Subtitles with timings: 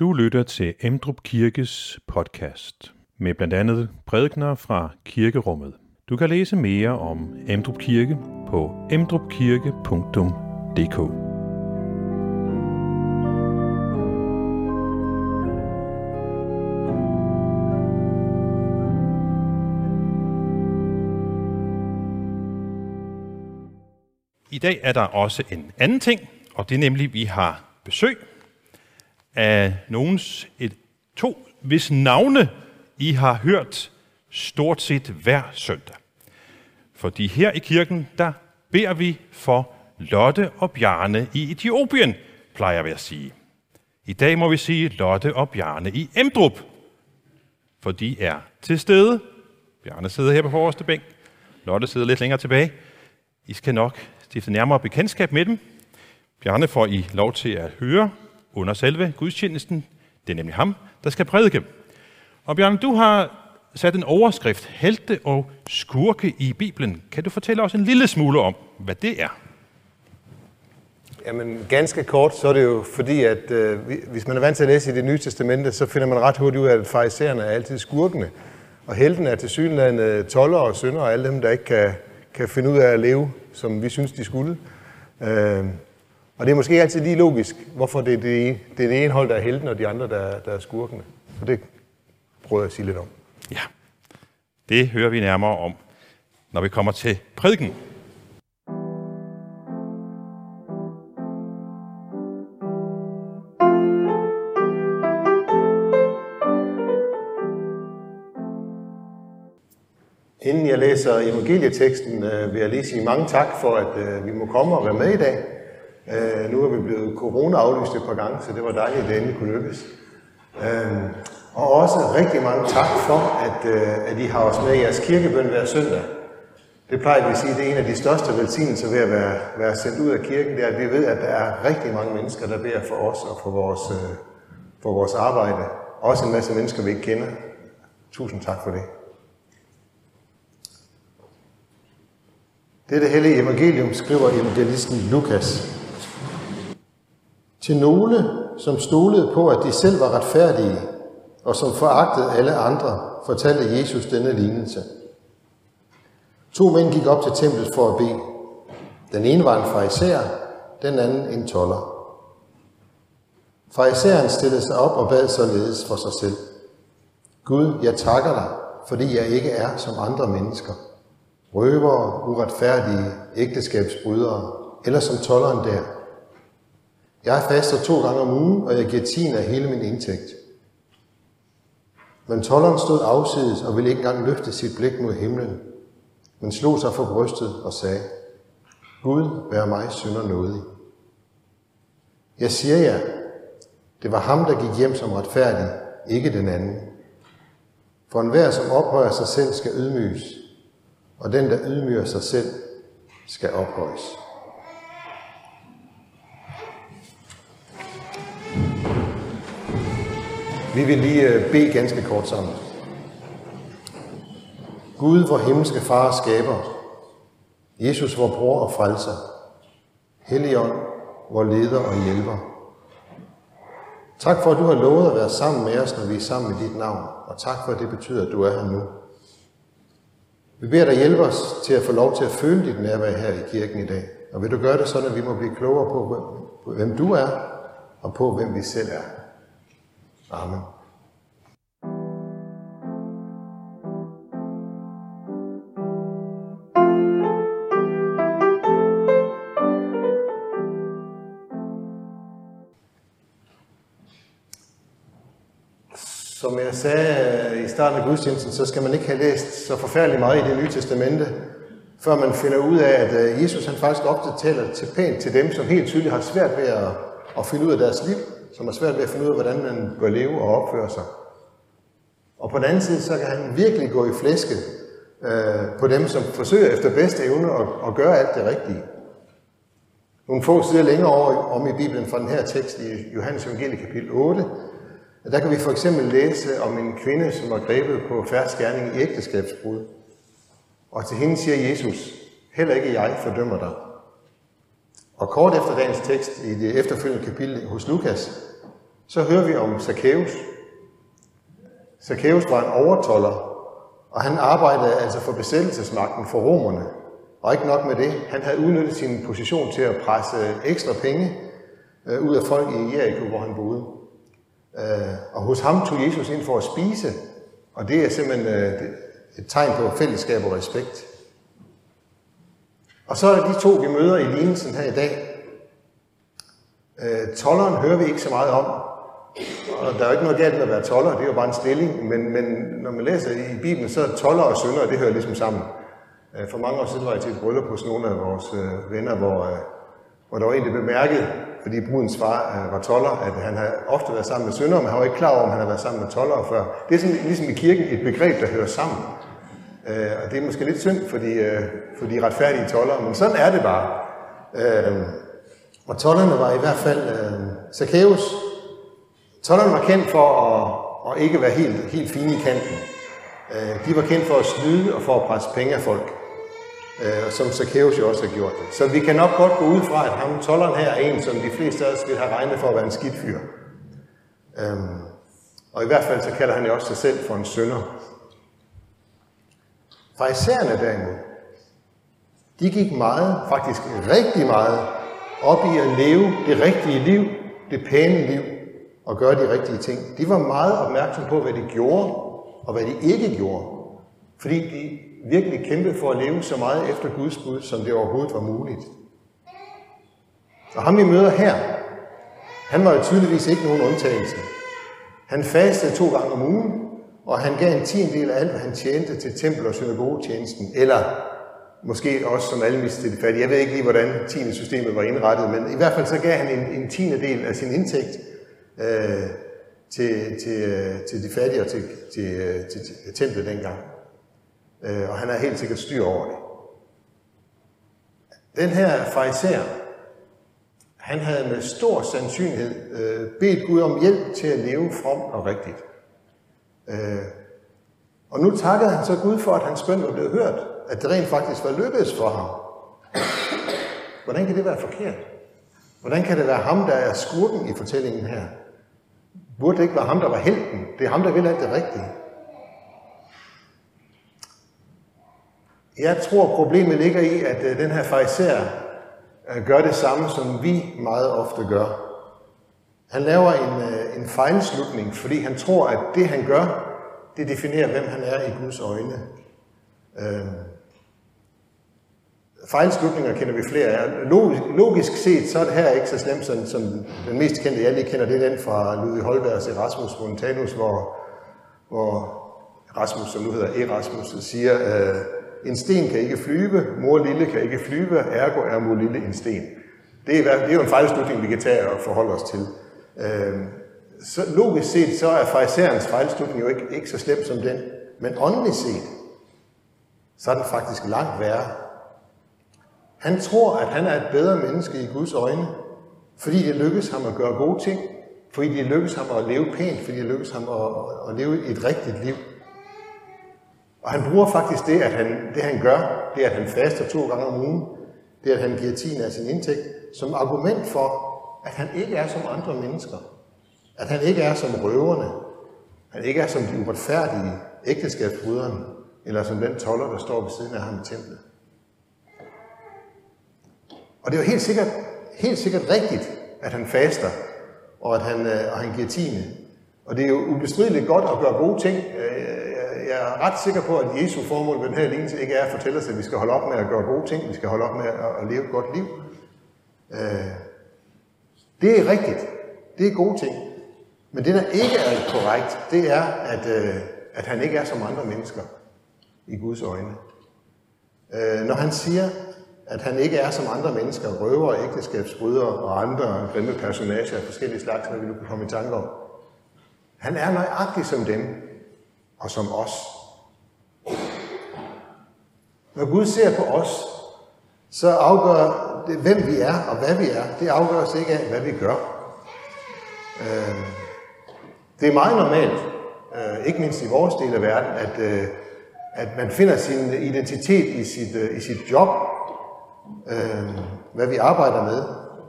[0.00, 5.74] Du lytter til Emdrup Kirkes podcast med blandt andet prædikner fra kirkerummet.
[6.08, 8.16] Du kan læse mere om Emdrup Kirke
[8.48, 10.98] på emdrupkirke.dk.
[24.50, 26.20] I dag er der også en anden ting,
[26.54, 28.18] og det er nemlig, at vi har besøg
[29.36, 30.72] af nogens et,
[31.16, 32.48] to, hvis navne
[32.98, 33.90] I har hørt
[34.30, 35.96] stort set hver søndag.
[36.94, 38.32] Fordi her i kirken, der
[38.72, 42.14] beder vi for Lotte og Bjarne i Etiopien,
[42.54, 43.32] plejer vi at sige.
[44.06, 46.60] I dag må vi sige Lotte og Bjarne i Emdrup,
[47.82, 49.20] for de er til stede.
[49.84, 51.02] Bjarne sidder her på forreste bænk.
[51.64, 52.72] Lotte sidder lidt længere tilbage.
[53.46, 55.58] I skal nok stifte nærmere bekendtskab med dem.
[56.42, 58.10] Bjarne får I lov til at høre
[58.56, 59.84] under selve gudstjenesten.
[60.26, 60.74] Det er nemlig ham,
[61.04, 61.62] der skal prædike.
[62.44, 63.42] Og Bjørn, du har
[63.74, 67.02] sat en overskrift, helte og skurke i Bibelen.
[67.12, 69.38] Kan du fortælle os en lille smule om, hvad det er?
[71.26, 73.78] Jamen, ganske kort, så er det jo fordi, at øh,
[74.10, 76.36] hvis man er vant til at læse i det nye testamente, så finder man ret
[76.36, 78.30] hurtigt ud af, at farisæerne er altid skurkene.
[78.86, 81.92] Og helten er til synlande toller og synder og alle dem, der ikke kan,
[82.34, 84.56] kan finde ud af at leve, som vi synes, de skulle.
[85.22, 85.64] Øh,
[86.38, 89.04] og det er måske ikke altid lige logisk, hvorfor det er det, det, er det
[89.04, 91.02] ene hold, der er helten, og de andre, der, der er skurkene.
[91.38, 91.60] Så det
[92.44, 93.06] prøver jeg at sige lidt om.
[93.50, 93.60] Ja,
[94.68, 95.72] det hører vi nærmere om,
[96.52, 97.74] når vi kommer til prædiken.
[110.42, 114.32] Inden jeg læser evangelieteksten, øh, vil jeg lige sige mange tak for, at øh, vi
[114.32, 115.55] må komme og være med i dag.
[116.12, 119.16] Øh, nu er vi blevet corona-aflyst et par gange, så det var dejligt, at det
[119.16, 119.86] endelig kunne lykkes.
[120.62, 121.02] Øh,
[121.54, 125.00] og også rigtig mange tak for, at, øh, at I har os med i jeres
[125.00, 126.02] kirkebøn hver søndag.
[126.90, 129.38] Det plejer vi at sige, det er en af de største velsignelser ved at være,
[129.58, 132.14] være sendt ud af kirken, det er, at vi ved, at der er rigtig mange
[132.14, 134.16] mennesker, der beder for os og for vores, øh,
[134.82, 135.64] for vores arbejde.
[136.00, 137.26] Også en masse mennesker, vi ikke kender.
[138.12, 138.82] Tusind tak for det.
[142.90, 145.75] Dette hellige evangelium skriver evangelisten Lukas.
[147.66, 150.80] Til nogle, som stolede på, at de selv var retfærdige,
[151.44, 154.82] og som foragtede alle andre, fortalte Jesus denne lignelse.
[156.52, 158.18] To mænd gik op til templet for at bede.
[159.12, 160.20] Den ene var en fariser,
[160.82, 161.92] den anden en toller.
[163.70, 166.36] Fariseren stillede sig op og bad således for sig selv.
[167.44, 168.48] Gud, jeg takker dig,
[168.88, 170.72] fordi jeg ikke er som andre mennesker.
[171.54, 174.52] Røvere, uretfærdige, ægteskabsbrydere,
[174.84, 175.95] eller som tolleren der.
[177.26, 180.34] Jeg faster to gange om ugen, og jeg giver tiende af hele min indtægt.
[182.26, 185.60] Men tolleren stod afsides og ville ikke engang løfte sit blik mod himlen,
[186.40, 188.00] men slog sig for brystet og sagde,
[189.02, 190.62] Gud, vær mig synder nådig.
[192.38, 193.00] Jeg siger jer,
[194.02, 195.70] det var ham, der gik hjem som retfærdig,
[196.08, 196.76] ikke den anden.
[198.08, 200.22] For enhver, som ophøjer sig selv, skal ydmyges,
[201.18, 202.46] og den, der ydmyger sig selv,
[203.26, 204.25] skal ophøjes.
[210.76, 212.52] Vi vil lige øh, bede ganske kort sammen.
[214.98, 216.56] Gud, vor himmelske far skaber,
[217.80, 219.12] Jesus, vor bror og frelser,
[220.20, 220.72] Helligånd,
[221.30, 222.36] vor leder og hjælper.
[224.18, 226.52] Tak for, at du har lovet at være sammen med os, når vi er sammen
[226.52, 228.82] med dit navn, og tak for, at det betyder, at du er her nu.
[230.60, 233.32] Vi beder dig hjælpe os til at få lov til at føle dit nærvær her
[233.32, 234.04] i kirken i dag.
[234.32, 237.28] Og vil du gøre det sådan, at vi må blive klogere på, hvem du er,
[238.00, 239.15] og på, hvem vi selv er.
[240.30, 240.60] Amen.
[256.40, 259.76] Som jeg sagde øh, i starten af gudstjenesten, så skal man ikke have læst så
[259.76, 261.26] forfærdeligt meget i det nye testamente,
[262.00, 265.32] før man finder ud af, at øh, Jesus han faktisk ofte taler til pænt til
[265.32, 266.88] dem, som helt tydeligt har svært ved at,
[267.38, 268.16] at finde ud af deres liv,
[268.56, 271.02] som har svært ved at finde ud af, hvordan man bør leve og opføre sig.
[272.38, 274.54] Og på den anden side, så kan han virkelig gå i flæske
[275.22, 278.82] øh, på dem, som forsøger efter bedste evne at, at gøre alt det rigtige.
[280.28, 283.76] Nogle få sider længere over om i Bibelen fra den her tekst i Johannes evangelie
[283.76, 284.44] kapitel 8,
[285.32, 289.00] der kan vi for eksempel læse om en kvinde, som var grebet på færdskærning i
[289.00, 289.84] ægteskabsbrud.
[290.90, 292.14] Og til hende siger Jesus,
[292.52, 293.85] heller ikke jeg fordømmer dig.
[295.16, 298.52] Og kort efter dagens tekst i det efterfølgende kapitel hos Lukas,
[299.06, 300.30] så hører vi om Zacchaeus.
[302.02, 303.56] Zacchaeus var en overtoller,
[304.10, 306.86] og han arbejdede altså for besættelsesmagten for romerne.
[307.42, 311.36] Og ikke nok med det, han havde udnyttet sin position til at presse ekstra penge
[312.06, 313.84] øh, ud af folk i Jericho, hvor han boede.
[314.78, 317.08] Øh, og hos ham tog Jesus ind for at spise,
[317.74, 318.82] og det er simpelthen øh,
[319.38, 321.06] et tegn på fællesskab og respekt.
[323.06, 325.42] Og så er de to, vi møder i lignelsen her i dag.
[327.02, 328.64] Øh, tolleren hører vi ikke så meget om,
[329.80, 331.46] og der er jo ikke noget galt med at være toller, det er jo bare
[331.46, 332.44] en stilling, men, men
[332.82, 335.62] når man læser i Bibelen, så er toller og sønder, det hører ligesom sammen.
[336.38, 338.92] Øh, for mange år siden var jeg til et bryllup hos nogle af vores øh,
[338.92, 339.48] venner, hvor,
[340.28, 341.26] hvor der var en, der bemærkede,
[341.62, 344.88] fordi brudens far øh, var toller, at han havde ofte været sammen med sønder, men
[344.88, 346.64] han var ikke klar over, om han havde været sammen med toller før.
[346.88, 348.98] Det er sådan, ligesom i kirken et begreb, der hører sammen.
[349.88, 351.62] Øh, og det er måske lidt synd for de, øh,
[351.98, 353.90] for de retfærdige toller, men sådan er det bare.
[354.54, 355.02] Øh,
[355.86, 357.40] og tollerne var i hvert fald øh,
[357.74, 358.34] Zacchaeus.
[359.42, 362.76] Tollerne var kendt for at, at ikke være helt, helt fine i kanten.
[363.54, 366.12] Øh, de var kendt for at snyde og for at presse penge af folk
[367.02, 368.74] øh, som Zacchaeus jo også har gjort det.
[368.74, 371.34] Så vi kan nok godt gå ud fra, at ham tolleren her er en, som
[371.34, 373.38] de fleste af os vil have regnet for at være en skidt fyr.
[374.58, 374.76] Øh,
[375.72, 378.00] og i hvert fald så kalder han jo også sig selv for en sønder.
[380.18, 381.14] Farisæerne derimod,
[382.60, 384.78] de gik meget, faktisk rigtig meget,
[385.42, 387.24] op i at leve det rigtige liv,
[387.70, 388.42] det pæne liv,
[389.06, 389.98] og gøre de rigtige ting.
[390.18, 392.14] De var meget opmærksomme på, hvad de gjorde,
[392.66, 393.64] og hvad de ikke gjorde.
[394.38, 394.98] Fordi de
[395.30, 398.80] virkelig kæmpede for at leve så meget efter Guds bud, som det overhovedet var muligt.
[400.76, 401.54] Og ham vi møder her,
[402.70, 404.36] han var jo tydeligvis ikke nogen undtagelse.
[405.26, 406.85] Han fastede to gange om ugen,
[407.26, 411.26] og han gav en tiendel af alt, hvad han tjente til tempel- og synagogetjenesten, eller
[411.82, 413.40] måske også som almist til fattige.
[413.40, 416.32] Jeg ved ikke lige, hvordan tiende systemet var indrettet, men i hvert fald så gav
[416.32, 418.18] han en, en tiende del af sin indtægt
[418.78, 419.30] øh,
[419.90, 421.82] til, til, øh, til de fattige og til,
[422.18, 423.78] øh, til, til, til templet dengang.
[424.84, 426.36] Øh, og han er helt sikkert styr over det.
[428.56, 429.62] Den her fariser,
[430.96, 435.46] han havde med stor sandsynlighed øh, bedt Gud om hjælp til at leve fromt og
[435.46, 435.76] rigtigt.
[436.88, 437.22] Øh,
[438.30, 441.10] og nu takkede han så Gud for, at hans bøn var blevet hørt, at det
[441.10, 442.50] rent faktisk var lykkedes for ham.
[444.24, 445.14] Hvordan kan det være forkert?
[446.00, 448.42] Hvordan kan det være ham, der er skurken i fortællingen her?
[449.60, 450.86] Burde det ikke være ham, der var helten?
[450.98, 452.04] Det er ham, der vil alt det rigtige.
[455.98, 458.60] Jeg tror, problemet ligger i, at øh, den her fariser
[459.48, 462.05] øh, gør det samme, som vi meget ofte gør.
[463.10, 466.92] Han laver en, øh, en fejlslutning, fordi han tror, at det han gør,
[467.36, 469.20] det definerer, hvem han er i Guds øjne.
[470.18, 470.46] Øh,
[472.68, 474.28] fejlslutninger kender vi flere af.
[474.76, 476.82] Logisk set, så er det her ikke så slemt, som, som
[477.28, 481.16] den mest kendte, jeg lige kender, det er den fra Ludvig Holbergs Erasmus Montanus, hvor,
[481.88, 482.42] hvor
[482.96, 485.16] Rasmus, som nu hedder Erasmus, siger, øh,
[485.64, 489.34] en sten kan ikke flyve, mor lille kan ikke flyve, ergo er mor lille en
[489.34, 489.62] sten.
[490.26, 492.66] Det er, det er jo en fejlslutning, vi kan tage og forholde os til.
[493.18, 493.64] Øh,
[494.20, 497.78] så logisk set, så er farisæerens fejlslutning jo ikke, ikke så slem som den.
[498.20, 499.02] Men åndeligt set,
[500.38, 501.70] så er den faktisk langt værre.
[503.18, 505.66] Han tror, at han er et bedre menneske i Guds øjne,
[506.38, 508.00] fordi det lykkes ham at gøre gode ting,
[508.52, 511.84] fordi det lykkes ham at leve pænt, fordi det lykkes ham at, at leve et
[511.84, 512.34] rigtigt liv.
[514.02, 517.28] Og han bruger faktisk det, at han, det han gør, det at han faster to
[517.28, 517.84] gange om ugen,
[518.44, 519.80] det at han giver tiende af sin indtægt,
[520.18, 521.35] som argument for,
[521.66, 523.16] at han ikke er som andre mennesker.
[523.98, 525.30] At han ikke er som røverne.
[526.08, 527.52] Han ikke er som de uretfærdige
[527.86, 528.84] ægteskabsbryderne,
[529.24, 531.38] eller som den toller, der står ved siden af ham i templet.
[534.22, 534.86] Og det er jo helt sikkert,
[535.34, 537.28] helt sikkert rigtigt, at han faster,
[538.00, 539.44] og at han, øh, og han giver tiende.
[540.04, 541.96] Og det er jo ubestrideligt godt at gøre gode ting.
[541.96, 542.46] Øh,
[543.08, 545.72] jeg er ret sikker på, at Jesu formål med den her lignelse ikke er at
[545.72, 547.84] fortælle os, at vi skal holde op med at gøre gode ting, vi skal holde
[547.84, 548.06] op med
[548.40, 549.06] at, leve et godt liv.
[550.10, 550.65] Øh,
[551.80, 552.48] det er rigtigt.
[552.98, 553.54] Det er gode ting.
[554.32, 556.94] Men det, der ikke er korrekt, det er, at, øh,
[557.34, 558.62] at han ikke er som andre mennesker
[559.46, 560.14] i Guds øjne.
[561.34, 562.28] Øh, når han siger,
[562.86, 567.80] at han ikke er som andre mennesker, røver, ægteskabsbrydere og andre grimme personager af forskellige
[567.80, 569.08] slags, som vi nu kan komme i tanke om.
[570.16, 571.40] Han er nøjagtig som dem,
[572.38, 572.92] og som os.
[575.94, 577.04] Når Gud ser på os,
[577.90, 580.44] så afgør det, hvem vi er og hvad vi er.
[580.60, 581.94] Det afgøres ikke af, hvad vi gør.
[583.40, 583.76] Øh,
[585.00, 585.80] det er meget normalt,
[586.36, 588.44] øh, ikke mindst i vores del af verden, at, øh,
[589.14, 592.08] at man finder sin identitet i sit, øh, i sit job,
[593.30, 593.70] øh,
[594.14, 595.02] hvad vi arbejder med.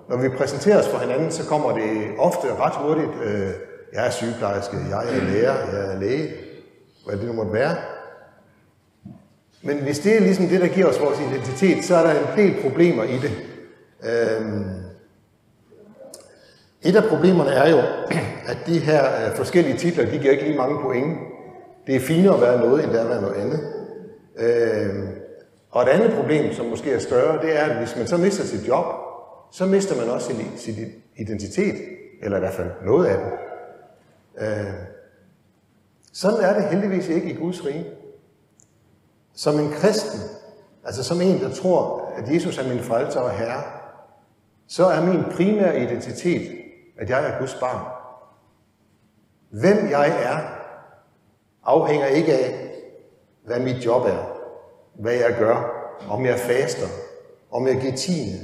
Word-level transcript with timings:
når 0.09 0.17
vi 0.17 0.29
præsenterer 0.29 0.79
os 0.79 0.87
for 0.87 0.97
hinanden, 0.97 1.31
så 1.31 1.45
kommer 1.45 1.71
det 1.71 2.07
ofte 2.17 2.55
ret 2.55 2.73
hurtigt, 2.75 3.11
øh, 3.23 3.49
jeg 3.93 4.05
er 4.07 4.09
sygeplejerske, 4.09 4.77
jeg 4.89 5.15
er 5.15 5.23
lærer, 5.23 5.55
jeg 5.73 5.93
er 5.93 5.99
læge, 5.99 6.33
hvad 7.05 7.17
det 7.17 7.25
nu 7.25 7.33
måtte 7.33 7.53
være. 7.53 7.75
Men 9.61 9.77
hvis 9.77 9.99
det 9.99 10.15
er 10.15 10.19
ligesom 10.19 10.47
det, 10.47 10.61
der 10.61 10.67
giver 10.67 10.87
os 10.87 11.01
vores 11.01 11.19
identitet, 11.19 11.83
så 11.83 11.95
er 11.95 12.03
der 12.03 12.19
en 12.19 12.37
del 12.37 12.61
problemer 12.61 13.03
i 13.03 13.17
det. 13.17 13.31
Øhm, 14.03 14.65
et 16.81 16.95
af 16.95 17.03
problemerne 17.03 17.49
er 17.49 17.69
jo, 17.69 17.77
at 18.47 18.57
de 18.67 18.79
her 18.79 19.03
øh, 19.05 19.35
forskellige 19.35 19.77
titler, 19.77 20.05
de 20.05 20.19
giver 20.19 20.31
ikke 20.31 20.43
lige 20.43 20.57
mange 20.57 20.81
point. 20.81 21.17
Det 21.87 21.95
er 21.95 21.99
finere 21.99 22.33
at 22.33 22.41
være 22.41 22.59
noget, 22.59 22.83
end 22.83 22.91
det 22.91 22.99
er 22.99 23.03
at 23.03 23.09
være 23.09 23.21
noget 23.21 23.35
andet. 23.35 23.73
Øhm, 24.37 25.07
og 25.71 25.83
et 25.83 25.89
andet 25.89 26.13
problem, 26.13 26.53
som 26.53 26.65
måske 26.65 26.91
er 26.91 26.99
større, 26.99 27.41
det 27.41 27.59
er, 27.59 27.63
at 27.63 27.77
hvis 27.77 27.95
man 27.97 28.07
så 28.07 28.17
mister 28.17 28.43
sit 28.43 28.67
job, 28.67 28.85
så 29.51 29.65
mister 29.65 29.95
man 29.95 30.09
også 30.09 30.27
sin, 30.27 30.51
sin 30.57 30.75
identitet, 31.17 31.75
eller 32.23 32.37
i 32.37 32.39
hvert 32.39 32.53
fald 32.53 32.71
noget 32.85 33.05
af 33.05 33.17
den. 33.17 33.31
Øh, 34.47 34.73
sådan 36.13 36.39
er 36.39 36.53
det 36.53 36.69
heldigvis 36.69 37.09
ikke 37.09 37.29
i 37.29 37.35
Guds 37.35 37.65
rige. 37.65 37.85
Som 39.37 39.59
en 39.59 39.71
kristen, 39.71 40.19
altså 40.83 41.03
som 41.03 41.21
en, 41.21 41.39
der 41.41 41.53
tror, 41.53 42.11
at 42.15 42.33
Jesus 42.33 42.57
er 42.57 42.67
min 42.67 42.83
frelser 42.83 43.19
og 43.19 43.31
herre, 43.31 43.63
så 44.67 44.85
er 44.85 45.05
min 45.05 45.23
primære 45.35 45.83
identitet, 45.83 46.51
at 46.99 47.09
jeg 47.09 47.29
er 47.29 47.39
Guds 47.39 47.55
barn. 47.55 47.85
Hvem 49.49 49.89
jeg 49.89 50.09
er, 50.23 50.37
afhænger 51.63 52.05
ikke 52.05 52.33
af, 52.33 52.73
hvad 53.45 53.59
mit 53.59 53.85
job 53.85 54.05
er, 54.05 54.37
hvad 54.93 55.13
jeg 55.13 55.35
gør, 55.39 55.73
om 56.09 56.25
jeg 56.25 56.39
faster, 56.39 56.87
om 57.51 57.67
jeg 57.67 57.81
giver 57.81 57.95
tiende, 57.95 58.39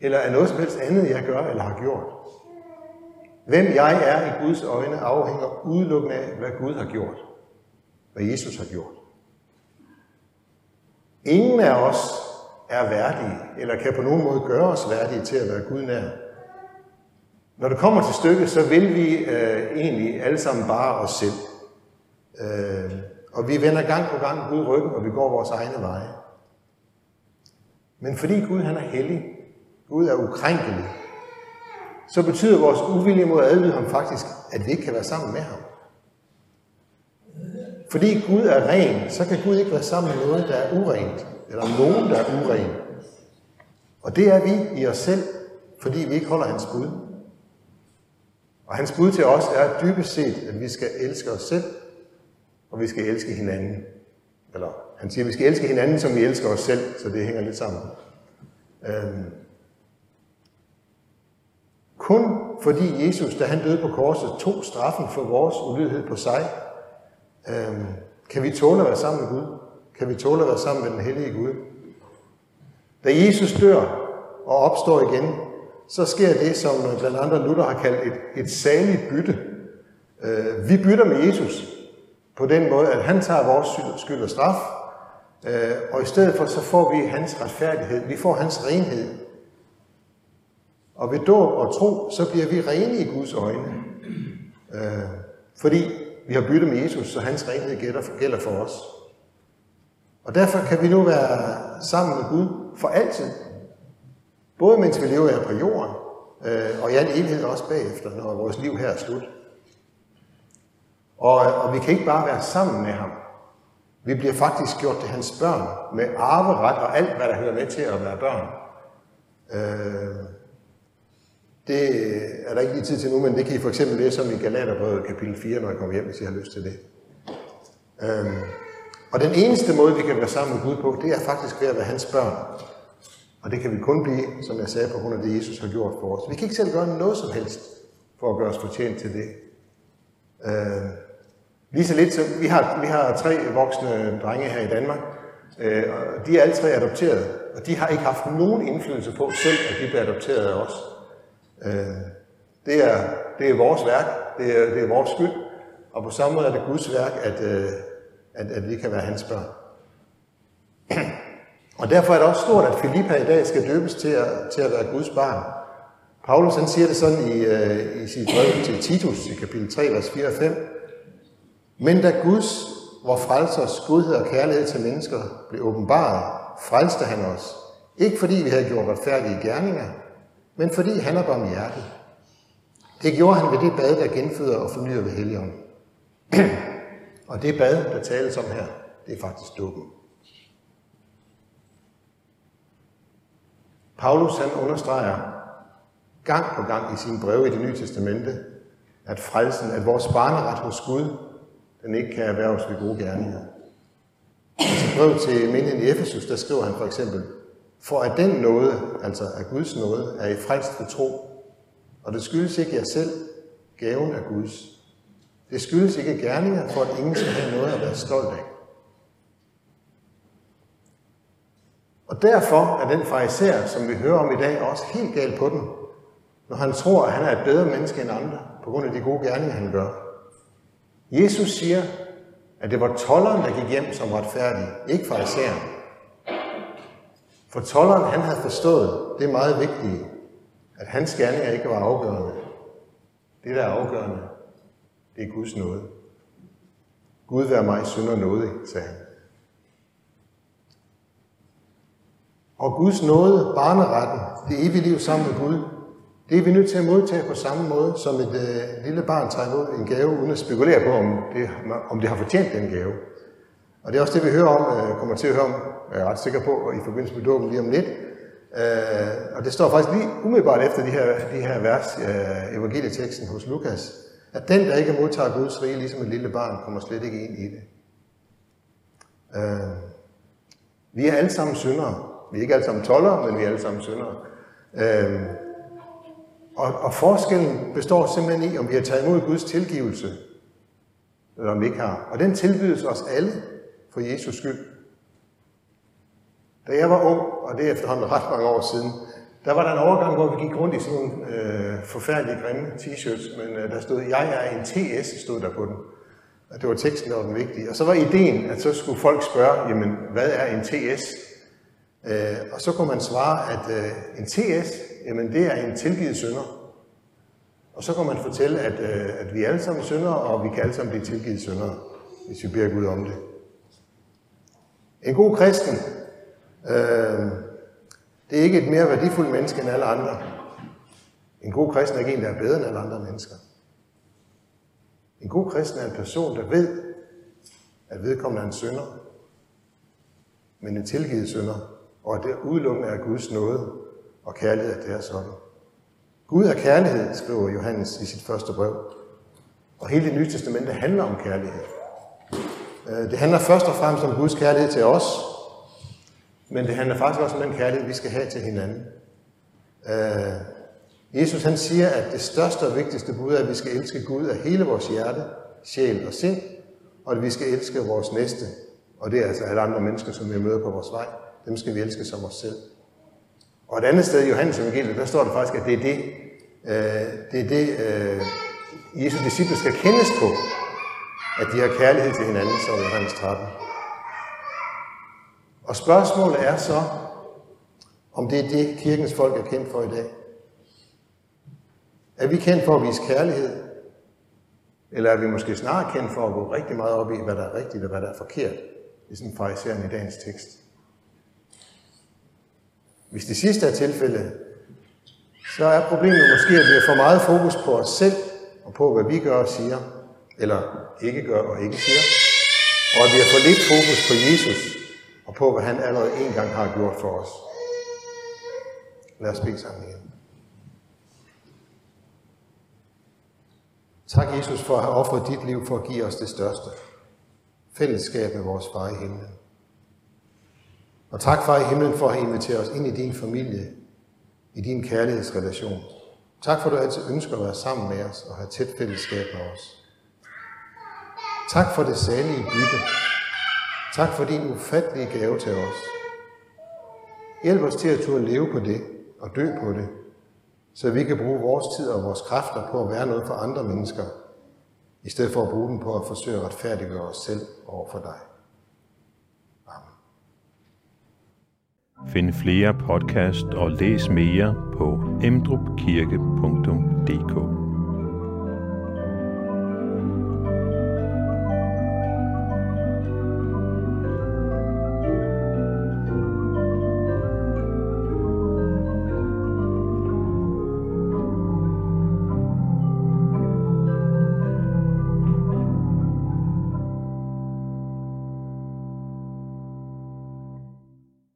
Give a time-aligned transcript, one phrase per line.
[0.00, 2.04] eller er noget som helst andet, jeg gør eller har gjort.
[3.46, 7.16] Hvem jeg er i Guds øjne afhænger udelukkende af, hvad Gud har gjort.
[8.12, 8.99] Hvad Jesus har gjort.
[11.24, 11.96] Ingen af os
[12.68, 16.02] er værdige, eller kan på nogen måde gøre os værdige til at være Gud nær.
[17.56, 21.32] Når det kommer til stykket, så vil vi øh, egentlig alle sammen bare os selv.
[22.40, 22.92] Øh,
[23.32, 26.08] og vi vender gang på gang Gud ryggen, og vi går vores egne veje.
[28.00, 29.24] Men fordi Gud han er hellig,
[29.88, 30.88] Gud er ukrænkelig,
[32.08, 35.32] så betyder vores uvilje mod at adlyde ham faktisk, at vi ikke kan være sammen
[35.32, 35.58] med ham.
[37.90, 41.26] Fordi Gud er ren, så kan Gud ikke være sammen med noget, der er urent,
[41.48, 42.70] eller nogen, der er uren.
[44.02, 45.22] Og det er vi i os selv,
[45.80, 46.88] fordi vi ikke holder hans bud.
[48.66, 51.64] Og hans bud til os er dybest set, at vi skal elske os selv,
[52.70, 53.84] og vi skal elske hinanden.
[54.54, 54.68] Eller
[54.98, 57.40] han siger, at vi skal elske hinanden, som vi elsker os selv, så det hænger
[57.40, 57.82] lidt sammen.
[58.86, 59.24] Øhm,
[61.98, 66.48] kun fordi Jesus, da han døde på korset, tog straffen for vores ulydighed på sig,
[67.48, 67.86] øhm,
[68.30, 69.58] kan vi tåle at være sammen med Gud.
[69.98, 71.54] Kan vi tåle at være sammen med den hellige Gud.
[73.04, 73.80] Da Jesus dør
[74.46, 75.34] og opstår igen,
[75.88, 79.38] så sker det, som øh, blandt andre Luther har kaldt et, et saligt bytte.
[80.22, 81.76] Øh, vi bytter med Jesus
[82.36, 84.56] på den måde, at han tager vores skyld og straf,
[85.46, 88.06] øh, og i stedet for, så får vi hans retfærdighed.
[88.06, 89.14] Vi får hans renhed.
[90.94, 93.74] Og ved dåb og tro, så bliver vi rene i Guds øjne.
[94.74, 94.80] Øh,
[95.56, 95.84] fordi
[96.30, 97.80] vi har byttet med Jesus, så hans renhed
[98.18, 98.72] gælder for, os.
[100.24, 103.30] Og derfor kan vi nu være sammen med Gud for altid.
[104.58, 105.94] Både mens vi lever her på jorden,
[106.44, 109.22] øh, og i al evighed også bagefter, når vores liv her er slut.
[111.18, 113.10] Og, og vi kan ikke bare være sammen med ham.
[114.04, 117.66] Vi bliver faktisk gjort til hans børn, med arveret og alt, hvad der hører med
[117.66, 118.46] til at være børn.
[119.52, 120.39] Øh,
[121.70, 121.84] det
[122.46, 124.30] er der ikke lige tid til nu, men det kan I for eksempel læse om
[124.30, 126.78] i Galaterbrevet kapitel 4, når I kommer hjem, hvis I har lyst til det.
[128.02, 128.36] Øhm,
[129.12, 131.68] og den eneste måde, vi kan være sammen med Gud på, det er faktisk ved
[131.68, 132.34] at være hans børn.
[133.42, 135.68] Og det kan vi kun blive, som jeg sagde, på grund af det, Jesus har
[135.68, 136.30] gjort for os.
[136.30, 137.60] Vi kan ikke selv gøre noget som helst
[138.20, 139.28] for at gøre os fortjent til det.
[140.46, 140.90] Øh,
[141.72, 144.98] lige så lidt, så vi har, vi har tre voksne drenge her i Danmark,
[145.58, 147.24] øh, og de er alle tre adopteret,
[147.54, 150.89] og de har ikke haft nogen indflydelse på selv, at de bliver adopteret af os.
[151.64, 151.72] Øh,
[152.66, 152.96] det, er,
[153.38, 155.32] det er vores værk, det er, det er vores skyld,
[155.92, 157.68] og på samme måde er det Guds værk, at, øh,
[158.34, 159.46] at, at vi kan være hans børn.
[161.78, 164.62] Og derfor er det også stort, at Filippa i dag skal døbes til at, til
[164.62, 165.44] at være Guds barn.
[166.26, 169.82] Paulus han siger det sådan i, øh, i sit brev til Titus i kapitel 3,
[169.82, 170.56] vers 4 og 5.
[171.78, 172.64] Men da Guds,
[173.04, 177.56] vor frelsers godhed og kærlighed til mennesker blev åbenbaret, frelste han os.
[177.96, 179.88] Ikke fordi vi havde gjort retfærdige gerninger,
[180.56, 181.82] men fordi han er barmhjertig.
[183.02, 185.60] Det gjorde han ved det bad, der genføder og fornyer ved Helligånden.
[187.30, 188.66] og det bad, der tales om her,
[189.06, 189.84] det er faktisk dukken.
[193.98, 195.16] Paulus han understreger
[196.24, 198.44] gang på gang i sine breve i det nye testamente,
[199.06, 201.16] at frelsen, at vores barneret hos Gud,
[201.82, 203.40] den ikke kan erhverves ved gode gerninger.
[204.58, 207.24] I sit brev til menigheden i Efesus, der skriver han for eksempel,
[207.80, 211.26] for at den nåde, altså af Guds nåde, er i frelst ved tro.
[212.02, 213.10] Og det skyldes ikke jer selv,
[213.76, 214.80] gaven af Guds.
[215.50, 218.44] Det skyldes ikke gerninger, for at ingen skal have noget at være stolt af.
[222.08, 225.48] Og derfor er den fariser, som vi hører om i dag, også helt gal på
[225.48, 225.70] den,
[226.48, 229.00] når han tror, at han er et bedre menneske end andre, på grund af de
[229.00, 229.88] gode gerninger, han gør.
[231.10, 231.82] Jesus siger,
[232.60, 235.79] at det var tolleren, der gik hjem som retfærdig, ikke fariseren.
[237.50, 240.06] For tolleren, han havde forstået det meget vigtige,
[240.78, 242.32] at hans gerninger ikke var afgørende.
[243.44, 244.18] Det, der er afgørende,
[245.16, 245.82] det er Guds nåde.
[247.26, 248.96] Gud vær mig synder nåde, sagde han.
[252.58, 255.58] Og Guds nåde, barneretten, det evige liv sammen med Gud,
[256.28, 259.30] det er vi nødt til at modtage på samme måde, som et øh, lille barn
[259.30, 261.50] tager imod en gave, uden at spekulere på, om det,
[261.90, 262.92] om det har fortjent den gave.
[263.82, 265.54] Og det er også det, vi hører om, øh, kommer til at høre om,
[265.92, 267.86] er ret sikker på, i forbindelse med dåben lige om lidt.
[268.56, 273.28] Øh, og det står faktisk lige umiddelbart efter de her, de her vers, øh, evangelieteksten
[273.28, 273.92] hos Lukas,
[274.32, 277.38] at den, der ikke modtager Guds rige, ligesom et lille barn, kommer slet ikke ind
[277.38, 277.60] i det.
[279.36, 279.70] Øh,
[280.92, 282.08] vi er alle sammen syndere.
[282.32, 284.16] Vi er ikke alle sammen tollere, men vi er alle sammen syndere.
[284.74, 285.20] Øh,
[286.56, 290.08] og, og forskellen består simpelthen i, om vi har taget imod Guds tilgivelse,
[291.38, 292.08] eller om vi ikke har.
[292.12, 293.32] Og den tilbydes os alle
[293.92, 294.58] for Jesus skyld.
[296.66, 298.92] Da jeg var ung, og det er efterhånden ret mange år siden,
[299.44, 302.68] der var der en overgang, hvor vi gik rundt i sådan nogle øh, forfærdelige grimme
[302.68, 305.74] t-shirts, men øh, der stod, jeg er en TS, stod der på den.
[306.50, 307.70] Og det var teksten, der var den vigtige.
[307.70, 311.02] Og så var ideen, at så skulle folk spørge, jamen, hvad er en TS?
[312.06, 314.72] Øh, og så kunne man svare, at øh, en TS,
[315.06, 316.72] jamen det er en tilgivet synder.
[317.74, 320.48] Og så kunne man fortælle, at, øh, at vi er alle sammen syndere, og vi
[320.48, 321.74] kan alle sammen blive tilgivet syndere,
[322.26, 323.14] hvis vi beder Gud om det.
[325.02, 325.78] En god kristen,
[326.68, 327.30] øh,
[328.30, 330.22] det er ikke et mere værdifuldt menneske end alle andre.
[331.42, 333.34] En god kristen er ikke en, der er bedre end alle andre mennesker.
[335.20, 336.82] En god kristen er en person, der ved,
[337.88, 339.00] at vedkommende er en synder,
[340.60, 343.72] men en tilgivet synder, og at det udelukkende er Guds nåde
[344.24, 345.30] og kærlighed, at det er sådan.
[346.26, 348.76] Gud er kærlighed, skriver Johannes i sit første brev.
[349.78, 351.62] Og hele det nye testamente handler om kærlighed.
[352.88, 355.04] Øh, det handler først og fremmest om Guds kærlighed til os,
[356.50, 358.84] men det handler faktisk også om den kærlighed, vi skal have til hinanden.
[359.88, 360.32] Øh,
[361.20, 364.26] Jesus han siger, at det største og vigtigste bud er, at vi skal elske Gud
[364.26, 365.22] af hele vores hjerte,
[365.64, 366.40] sjæl og sind,
[367.06, 368.44] og at vi skal elske vores næste,
[369.00, 371.06] og det er altså alle andre mennesker, som vi møder på vores vej.
[371.46, 372.56] Dem skal vi elske som os selv.
[373.68, 375.98] Og et andet sted i Johannes evangeliet, der står der faktisk, at det er det,
[376.64, 378.22] øh, det, er det øh,
[379.04, 380.28] Jesu disciple skal kendes på,
[381.40, 383.69] at de har kærlighed til hinanden, som Johannes 13.
[385.70, 386.82] Og spørgsmålet er så,
[388.12, 390.10] om det er det, kirkens folk er kendt for i dag.
[392.16, 393.64] Er vi kendt for at vise kærlighed?
[394.92, 397.42] Eller er vi måske snarere kendt for at gå rigtig meget op i, hvad der
[397.42, 398.52] er rigtigt og hvad der er forkert?
[399.06, 400.48] Det er sådan fariseren i dagens tekst.
[403.10, 404.32] Hvis det sidste er tilfældet,
[405.56, 408.16] så er problemet måske, at vi har for meget fokus på os selv
[408.64, 409.78] og på, hvad vi gør og siger,
[410.38, 410.60] eller
[411.00, 412.02] ikke gør og ikke siger,
[412.96, 414.79] og at vi har for lidt fokus på Jesus
[415.30, 417.28] og på, hvad han allerede en gang har gjort for os.
[419.20, 420.12] Lad os bede sammen igen.
[424.06, 426.70] Tak, Jesus, for at have offret dit liv for at give os det største.
[427.72, 429.28] Fællesskab med vores far i himlen.
[431.10, 433.72] Og tak, far i himlen, for at have inviteret os ind i din familie,
[434.54, 435.82] i din kærlighedsrelation.
[436.42, 439.26] Tak for, at du altid ønsker at være sammen med os og have tæt fællesskab
[439.34, 439.84] med os.
[441.52, 443.09] Tak for det salige bytte.
[443.94, 445.78] Tak for din ufattelige gave til os.
[447.42, 448.80] Hjælp os til at turde leve på det
[449.20, 449.88] og dø på det,
[450.74, 453.64] så vi kan bruge vores tid og vores kræfter på at være noget for andre
[453.64, 454.02] mennesker,
[455.02, 457.98] i stedet for at bruge dem på at forsøge at retfærdiggøre os selv over for
[457.98, 458.18] dig.
[459.66, 459.92] Amen.
[462.12, 467.59] Find flere podcast og læs mere på emdrupkirke.dk